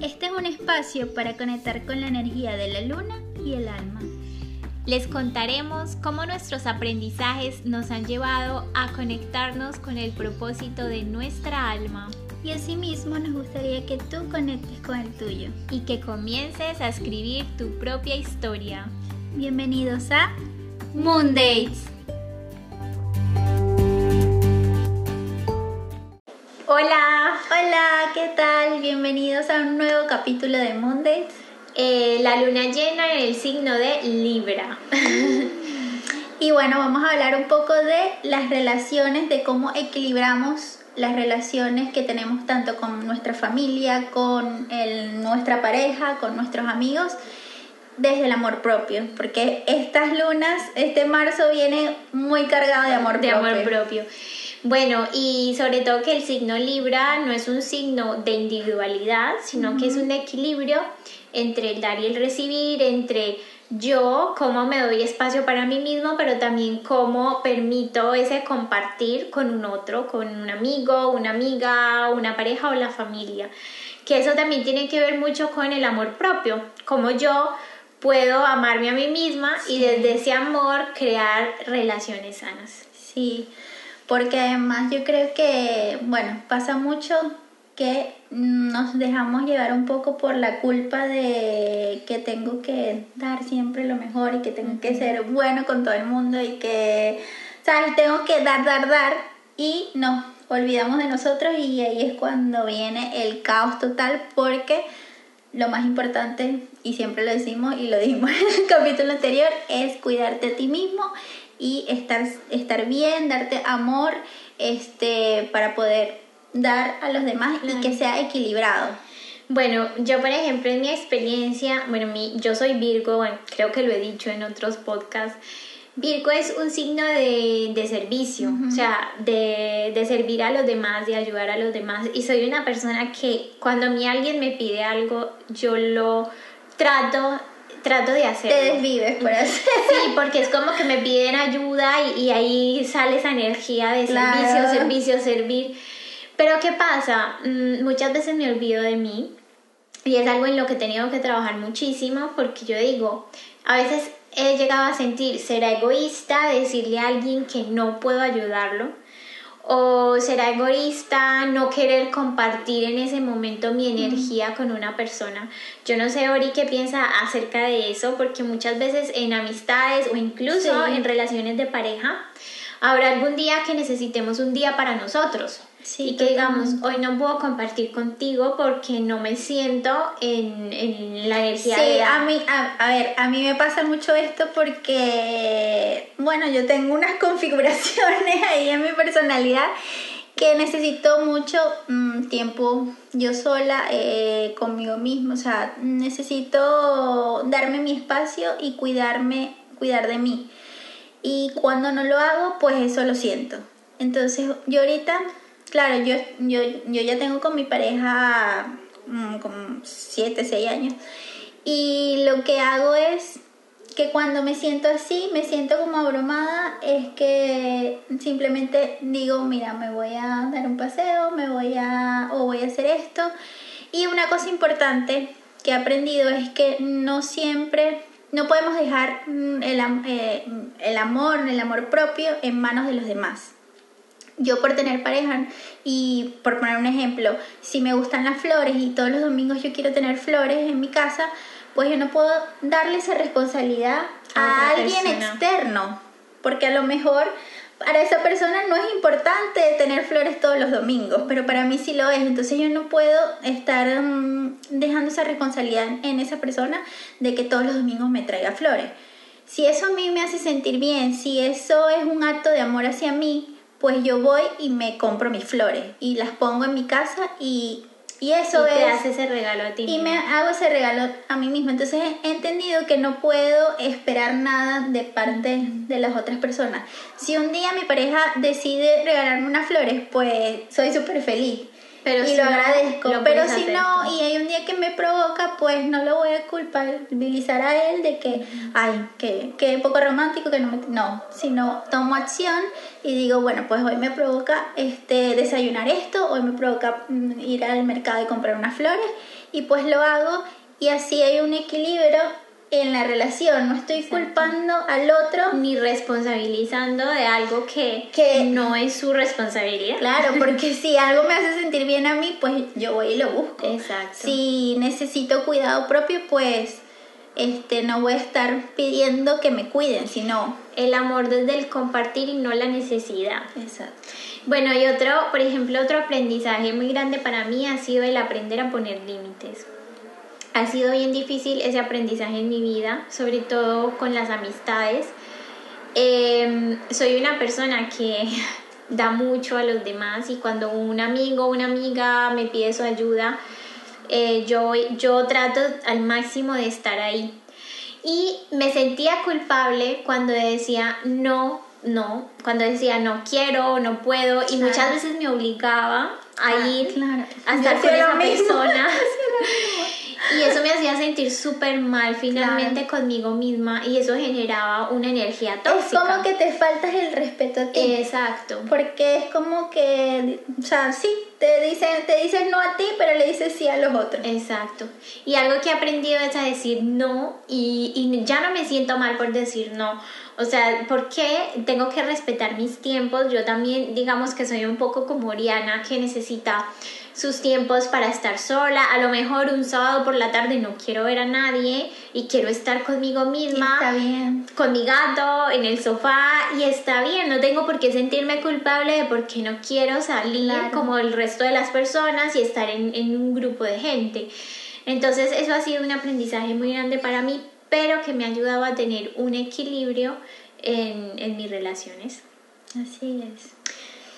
[0.00, 4.00] Este es un espacio para conectar con la energía de la luna y el alma.
[4.86, 11.70] Les contaremos cómo nuestros aprendizajes nos han llevado a conectarnos con el propósito de nuestra
[11.70, 12.08] alma.
[12.42, 15.50] Y asimismo nos gustaría que tú conectes con el tuyo.
[15.70, 18.86] Y que comiences a escribir tu propia historia.
[19.36, 20.34] Bienvenidos a
[20.94, 21.34] Moon
[26.72, 27.36] Hola.
[27.50, 28.80] Hola, ¿qué tal?
[28.80, 31.34] Bienvenidos a un nuevo capítulo de Moon Dates.
[31.74, 34.78] Eh, la luna llena en el signo de Libra.
[36.38, 41.92] y bueno, vamos a hablar un poco de las relaciones, de cómo equilibramos las relaciones
[41.92, 44.68] que tenemos tanto con nuestra familia, con
[45.22, 47.14] nuestra pareja, con nuestros amigos,
[47.96, 53.30] desde el amor propio, porque estas lunas, este marzo viene muy cargado de amor de
[53.30, 53.50] propio.
[53.50, 54.04] amor propio.
[54.62, 59.78] Bueno, y sobre todo que el signo Libra no es un signo de individualidad, sino
[59.78, 60.80] que es un equilibrio
[61.32, 63.38] entre el dar y el recibir, entre
[63.70, 69.48] yo, cómo me doy espacio para mí mismo, pero también cómo permito ese compartir con
[69.48, 73.48] un otro, con un amigo, una amiga, una pareja o la familia.
[74.04, 77.50] Que eso también tiene que ver mucho con el amor propio, cómo yo
[78.00, 82.88] puedo amarme a mí misma y desde ese amor crear relaciones sanas.
[82.92, 83.48] Sí,
[84.10, 87.14] porque además yo creo que, bueno, pasa mucho
[87.76, 93.84] que nos dejamos llevar un poco por la culpa de que tengo que dar siempre
[93.84, 97.22] lo mejor y que tengo que ser bueno con todo el mundo y que,
[97.62, 97.94] ¿sabes?
[97.94, 99.12] Tengo que dar, dar, dar
[99.56, 104.86] y nos olvidamos de nosotros y ahí es cuando viene el caos total porque
[105.52, 109.98] lo más importante, y siempre lo decimos y lo dijimos en el capítulo anterior, es
[109.98, 111.12] cuidarte a ti mismo
[111.60, 114.14] y estar, estar bien, darte amor
[114.58, 116.20] este, para poder
[116.52, 118.96] dar a los demás y que sea equilibrado.
[119.48, 123.92] Bueno, yo por ejemplo en mi experiencia, bueno, mi, yo soy Virgo, creo que lo
[123.92, 125.36] he dicho en otros podcasts,
[125.96, 131.06] Virgo es un signo de, de servicio, o sea, de, de, servir a los demás,
[131.06, 132.08] de ayudar a los demás.
[132.14, 136.30] Y soy una persona que cuando a mí alguien me pide algo, yo lo
[136.76, 137.40] trato
[137.82, 138.56] trato de hacerlo.
[138.56, 139.48] Te desvives por hacer.
[139.48, 144.06] Sí, porque es como que me piden ayuda y, y ahí sale esa energía de
[144.06, 145.78] servicio, servicio, servir.
[146.36, 147.36] Pero ¿qué pasa?
[147.44, 149.32] Mm, muchas veces me olvido de mí
[150.04, 153.28] y es algo en lo que he tenido que trabajar muchísimo porque yo digo,
[153.64, 158.92] a veces he llegado a sentir, ¿será egoísta decirle a alguien que no puedo ayudarlo?
[159.72, 165.48] ¿O será egoísta no querer compartir en ese momento mi energía con una persona?
[165.86, 170.16] Yo no sé, Ori, qué piensa acerca de eso, porque muchas veces en amistades o
[170.16, 172.18] incluso en relaciones de pareja,
[172.80, 175.60] habrá algún día que necesitemos un día para nosotros.
[175.98, 181.46] Y que digamos, hoy no puedo compartir contigo porque no me siento en, en la
[181.46, 186.48] energía sí, a mí, a, a, ver, a mí me pasa mucho esto porque, bueno,
[186.48, 189.66] yo tengo unas configuraciones ahí en mi personalidad
[190.36, 191.58] que necesito mucho
[191.88, 199.54] mmm, tiempo yo sola eh, conmigo mismo, o sea, necesito darme mi espacio y cuidarme,
[199.78, 200.50] cuidar de mí.
[201.22, 203.58] Y cuando no lo hago, pues eso lo siento.
[203.98, 205.20] Entonces, yo ahorita
[205.70, 208.66] Claro, yo, yo, yo ya tengo con mi pareja
[209.40, 210.94] como 7, 6 años.
[211.64, 213.40] Y lo que hago es
[213.96, 219.90] que cuando me siento así, me siento como abrumada, es que simplemente digo, mira, me
[219.90, 223.22] voy a dar un paseo, me voy a, o voy a hacer esto.
[223.92, 229.80] Y una cosa importante que he aprendido es que no siempre, no podemos dejar el,
[230.06, 230.44] eh,
[230.78, 233.54] el amor, el amor propio en manos de los demás
[234.38, 235.46] yo por tener pareja
[235.84, 239.72] y por poner un ejemplo, si me gustan las flores y todos los domingos yo
[239.72, 241.24] quiero tener flores en mi casa,
[241.74, 242.30] pues yo no puedo
[242.62, 244.02] darle esa responsabilidad
[244.34, 246.00] a, alguien externo,
[246.42, 247.24] porque a lo mejor
[247.78, 251.94] para esa persona no es importante tener flores todos los domingos, pero para mí sí
[251.94, 256.82] lo es, entonces yo no puedo estar um, dejando esa responsabilidad en esa persona
[257.20, 258.90] de que todos los domingos me traiga flores.
[259.46, 262.84] Si eso a mí me hace sentir bien, si eso es un acto de amor
[262.84, 266.84] hacia mí, pues yo voy y me compro mis flores y las pongo en mi
[266.84, 267.86] casa y,
[268.20, 268.92] y eso y te es...
[268.92, 269.86] hace ese regalo a ti.
[269.88, 271.70] Y me hago ese regalo a mí mismo.
[271.70, 276.82] Entonces he entendido que no puedo esperar nada de parte de las otras personas.
[277.16, 281.62] Si un día mi pareja decide regalarme unas flores, pues soy súper feliz.
[282.02, 283.10] Pero y lo agradezco.
[283.24, 286.46] pero si no, y hay un día que me provoca, pues no lo voy a
[286.46, 290.80] culpabilizar a él de que, ay, que, que poco romántico, que no me...
[290.88, 292.62] No, sino tomo acción
[293.02, 297.64] y digo, bueno, pues hoy me provoca este, desayunar esto, hoy me provoca mm, ir
[297.64, 299.10] al mercado y comprar unas flores,
[299.52, 300.44] y pues lo hago,
[300.78, 302.20] y así hay un equilibrio
[302.70, 308.76] en la relación, no estoy culpando al otro ni responsabilizando de algo que, que no
[308.76, 309.98] es su responsabilidad.
[309.98, 313.30] Claro, porque si algo me hace sentir bien a mí, pues yo voy y lo
[313.30, 313.66] busco.
[313.66, 314.18] Exacto.
[314.20, 316.78] Si necesito cuidado propio, pues
[317.34, 322.28] este no voy a estar pidiendo que me cuiden, sino el amor desde el compartir
[322.28, 323.42] y no la necesidad.
[323.56, 324.08] Exacto.
[324.46, 328.60] Bueno, y otro, por ejemplo, otro aprendizaje muy grande para mí ha sido el aprender
[328.60, 329.66] a poner límites
[330.54, 335.06] ha sido bien difícil ese aprendizaje en mi vida, sobre todo con las amistades.
[335.94, 338.28] Em, soy una persona que
[338.88, 342.82] da mucho a los demás y cuando un amigo o una amiga me pide su
[342.82, 343.38] ayuda,
[344.08, 347.32] eh, yo, yo trato al máximo de estar ahí.
[348.02, 354.56] Y me sentía culpable cuando decía no, no, cuando decía no quiero, no puedo y
[354.56, 356.94] muchas veces me obligaba a ah, ir
[357.46, 358.88] a estar con esa persona.
[360.36, 365.60] Y eso me hacía sentir súper mal finalmente conmigo misma y eso generaba una energía
[365.62, 366.02] tóxica.
[366.02, 367.94] Es como que te faltas el respeto a ti.
[367.94, 368.62] Exacto.
[368.68, 373.18] Porque es como que, o sea, sí, te dicen, te dicen no a ti, pero
[373.18, 374.24] le dices sí a los otros.
[374.24, 374.86] Exacto.
[375.24, 378.98] Y algo que he aprendido es a decir no y, y ya no me siento
[378.98, 380.00] mal por decir no.
[380.38, 383.30] O sea, ¿por qué tengo que respetar mis tiempos?
[383.30, 386.64] Yo también, digamos que soy un poco como Oriana, que necesita
[387.12, 388.84] sus tiempos para estar sola.
[388.84, 392.48] A lo mejor un sábado por la tarde no quiero ver a nadie y quiero
[392.48, 394.46] estar conmigo misma, está bien.
[394.54, 397.28] con mi gato, en el sofá y está bien.
[397.28, 401.50] No tengo por qué sentirme culpable de porque no quiero salir como el resto de
[401.50, 404.28] las personas y estar en, en un grupo de gente.
[404.86, 408.64] Entonces eso ha sido un aprendizaje muy grande para mí, pero que me ha ayudado
[408.64, 410.16] a tener un equilibrio
[410.62, 412.22] en, en mis relaciones.
[412.70, 413.52] Así es.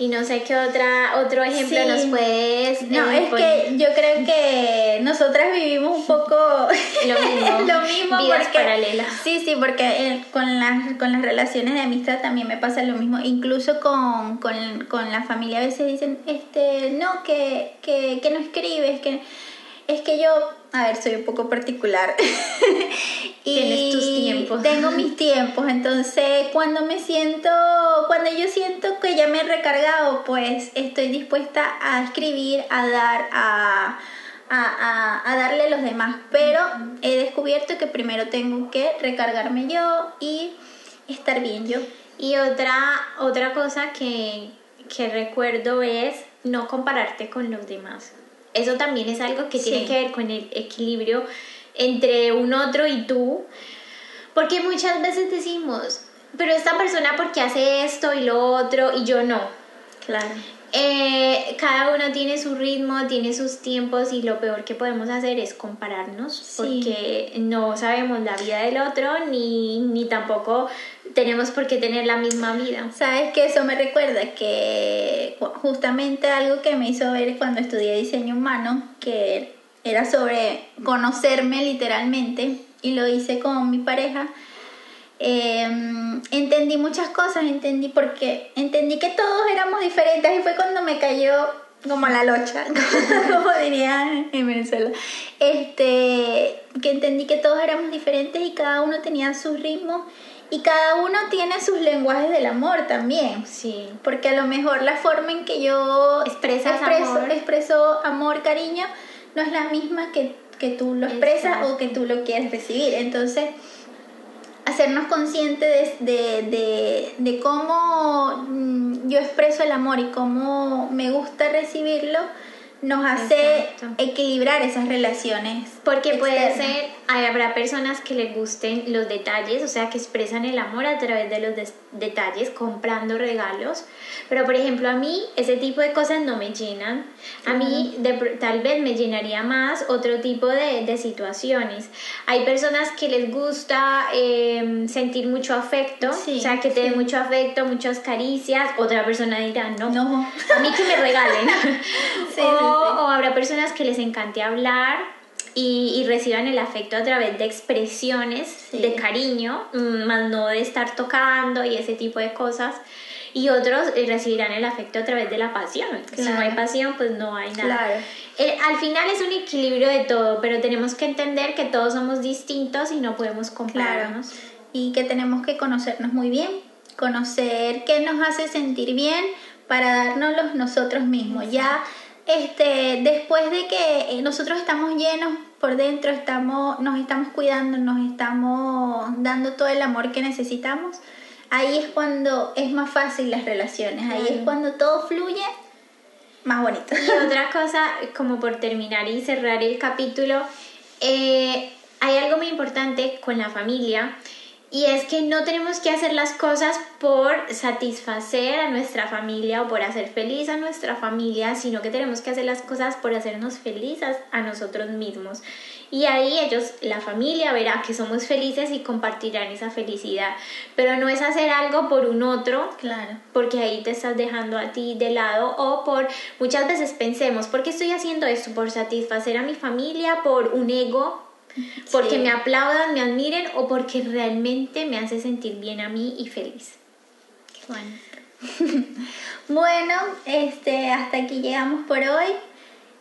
[0.03, 2.83] Y no sé qué otra, otro ejemplo nos puedes...
[2.91, 6.35] No, es que yo creo que nosotras vivimos un poco
[7.07, 9.07] lo mismo, lo mismo vidas paralelas.
[9.23, 12.95] Sí, sí, porque eh, con, las, con las relaciones de amistad también me pasa lo
[12.95, 13.21] mismo.
[13.21, 18.41] Incluso con, con, con la familia a veces dicen, este, no, que, que, que no
[18.41, 19.21] escribes, que
[19.87, 20.31] es que yo,
[20.73, 22.17] a ver, soy un poco particular.
[23.45, 24.63] y Tienes tus tiempos.
[24.63, 27.51] Tengo mis tiempos, entonces cuando me siento,
[28.07, 33.29] cuando yo siento que ya me he recargado, pues estoy dispuesta a escribir, a dar,
[33.33, 33.99] a,
[34.49, 36.17] a, a, darle a los demás.
[36.31, 36.61] Pero
[37.03, 40.53] he descubierto que primero tengo que recargarme yo y
[41.07, 41.81] estar bien yo.
[42.19, 42.79] Y otra,
[43.19, 44.49] otra cosa que,
[44.95, 46.15] que recuerdo es
[46.45, 48.15] no compararte con los demás
[48.55, 51.25] eso también es algo que tiene que ver con el equilibrio
[51.75, 53.45] entre un otro y tú.
[54.35, 56.03] Porque muchas veces decimos,
[56.37, 59.41] pero esta persona porque hace esto y lo otro y yo no.
[60.07, 60.35] Claro.
[60.75, 65.39] Eh, cada uno tiene su ritmo, tiene sus tiempos y lo peor que podemos hacer
[65.39, 70.69] es compararnos porque no sabemos la vida del otro ni, ni tampoco
[71.15, 72.91] tenemos por qué tener la misma vida.
[72.95, 78.35] Sabes que eso me recuerda que justamente algo que me hizo ver cuando estudié diseño
[78.35, 79.53] humano, que
[79.85, 84.29] era sobre conocerme literalmente y lo hice con mi pareja
[85.25, 90.99] Em, entendí muchas cosas, entendí porque entendí que todos éramos diferentes y fue cuando me
[90.99, 91.33] cayó
[91.89, 92.65] como la locha,
[93.33, 94.91] como dirían en Venezuela,
[95.39, 100.07] este, que entendí que todos éramos diferentes y cada uno tenía su ritmo
[100.51, 103.47] y cada uno tiene sus lenguajes del amor también.
[103.47, 103.89] Sí.
[104.03, 107.31] Porque a lo mejor la forma en que yo expreso, amor.
[107.31, 108.87] expreso amor, cariño,
[109.37, 112.95] no es la misma que, que tú lo expresas o que tú lo quieres recibir.
[112.95, 113.51] Entonces,
[114.65, 122.19] hacernos conscientes de, de, cómo mm, yo expreso el amor y cómo me gusta recibirlo,
[122.81, 125.72] nos hace equilibrar esas relaciones.
[125.85, 130.57] Porque puede ser, habrá personas que les gusten los detalles, o sea, que expresan el
[130.59, 133.85] amor a través de los detalles, comprando regalos.
[134.29, 137.07] Pero, por ejemplo, a mí ese tipo de cosas no me llenan.
[137.47, 137.99] A mí
[138.39, 141.91] tal vez me llenaría más otro tipo de, de situaciones.
[142.27, 147.19] Hay personas que les gusta em, sentir mucho afecto, o sea, que te den mucho
[147.19, 148.71] afecto, muchas caricias.
[148.79, 150.31] Otra persona dirá, no, no.
[150.57, 151.49] a mí que me regalen.
[152.41, 155.22] o, habrá personas que les encante hablar
[155.55, 160.61] y, y, reciban el afecto a través de expresiones de cariño, mm, más no de
[160.61, 162.75] estar tocando y ese tipo de cosas.
[163.35, 165.89] y otros eh, recibirán el afecto a través de la pasión.
[166.15, 167.77] Si no hay pasión, pues no hay nada.
[167.77, 168.01] Claro.
[168.39, 172.21] Eh, al final es un equilibrio de todo, pero tenemos que entender que todos somos
[172.21, 174.33] distintos y no podemos compararnos.
[174.75, 176.51] Y que tenemos que conocernos muy bien,
[176.97, 179.25] conocer qué nos hace sentir bien
[179.67, 181.51] para dárnoslos nosotros mismos.
[181.51, 181.83] Ya
[182.27, 188.11] este, después de que eh, nosotros estamos llenos por dentro, estamos, nos estamos cuidando, nos
[188.11, 190.99] estamos dando todo el amor que necesitamos,
[191.51, 195.45] ahí es cuando es más fácil las relaciones, ahí es cuando todo fluye
[196.45, 196.95] más bonito.
[196.95, 197.85] Y otra cosa,
[198.17, 200.43] como por terminar y cerrar el capítulo,
[201.01, 204.17] eh, hay algo muy importante con la familia
[204.73, 209.69] y es que no tenemos que hacer las cosas por satisfacer a nuestra familia o
[209.69, 213.59] por hacer feliz a nuestra familia, sino que tenemos que hacer las cosas por hacernos
[213.59, 215.43] felices a nosotros mismos.
[215.91, 220.35] Y ahí ellos, la familia, verá que somos felices y compartirán esa felicidad.
[220.75, 223.19] Pero no es hacer algo por un otro, claro.
[223.35, 226.09] porque ahí te estás dejando a ti de lado o por,
[226.41, 228.53] muchas veces pensemos, ¿por qué estoy haciendo esto?
[228.55, 230.21] ¿Por satisfacer a mi familia?
[230.25, 231.32] ¿Por un ego?
[231.91, 236.29] Porque me aplaudan, me admiren o porque realmente me hace sentir bien a mí y
[236.29, 236.75] feliz.
[237.69, 237.91] bueno.
[239.49, 239.95] bueno,
[240.27, 242.27] este, hasta aquí llegamos por hoy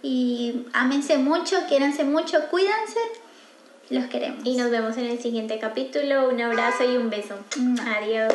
[0.03, 3.00] y ámense mucho, quiéranse mucho, cuídense,
[3.89, 4.46] los queremos.
[4.46, 6.29] Y nos vemos en el siguiente capítulo.
[6.29, 7.36] Un abrazo y un beso.
[7.86, 8.34] Adiós.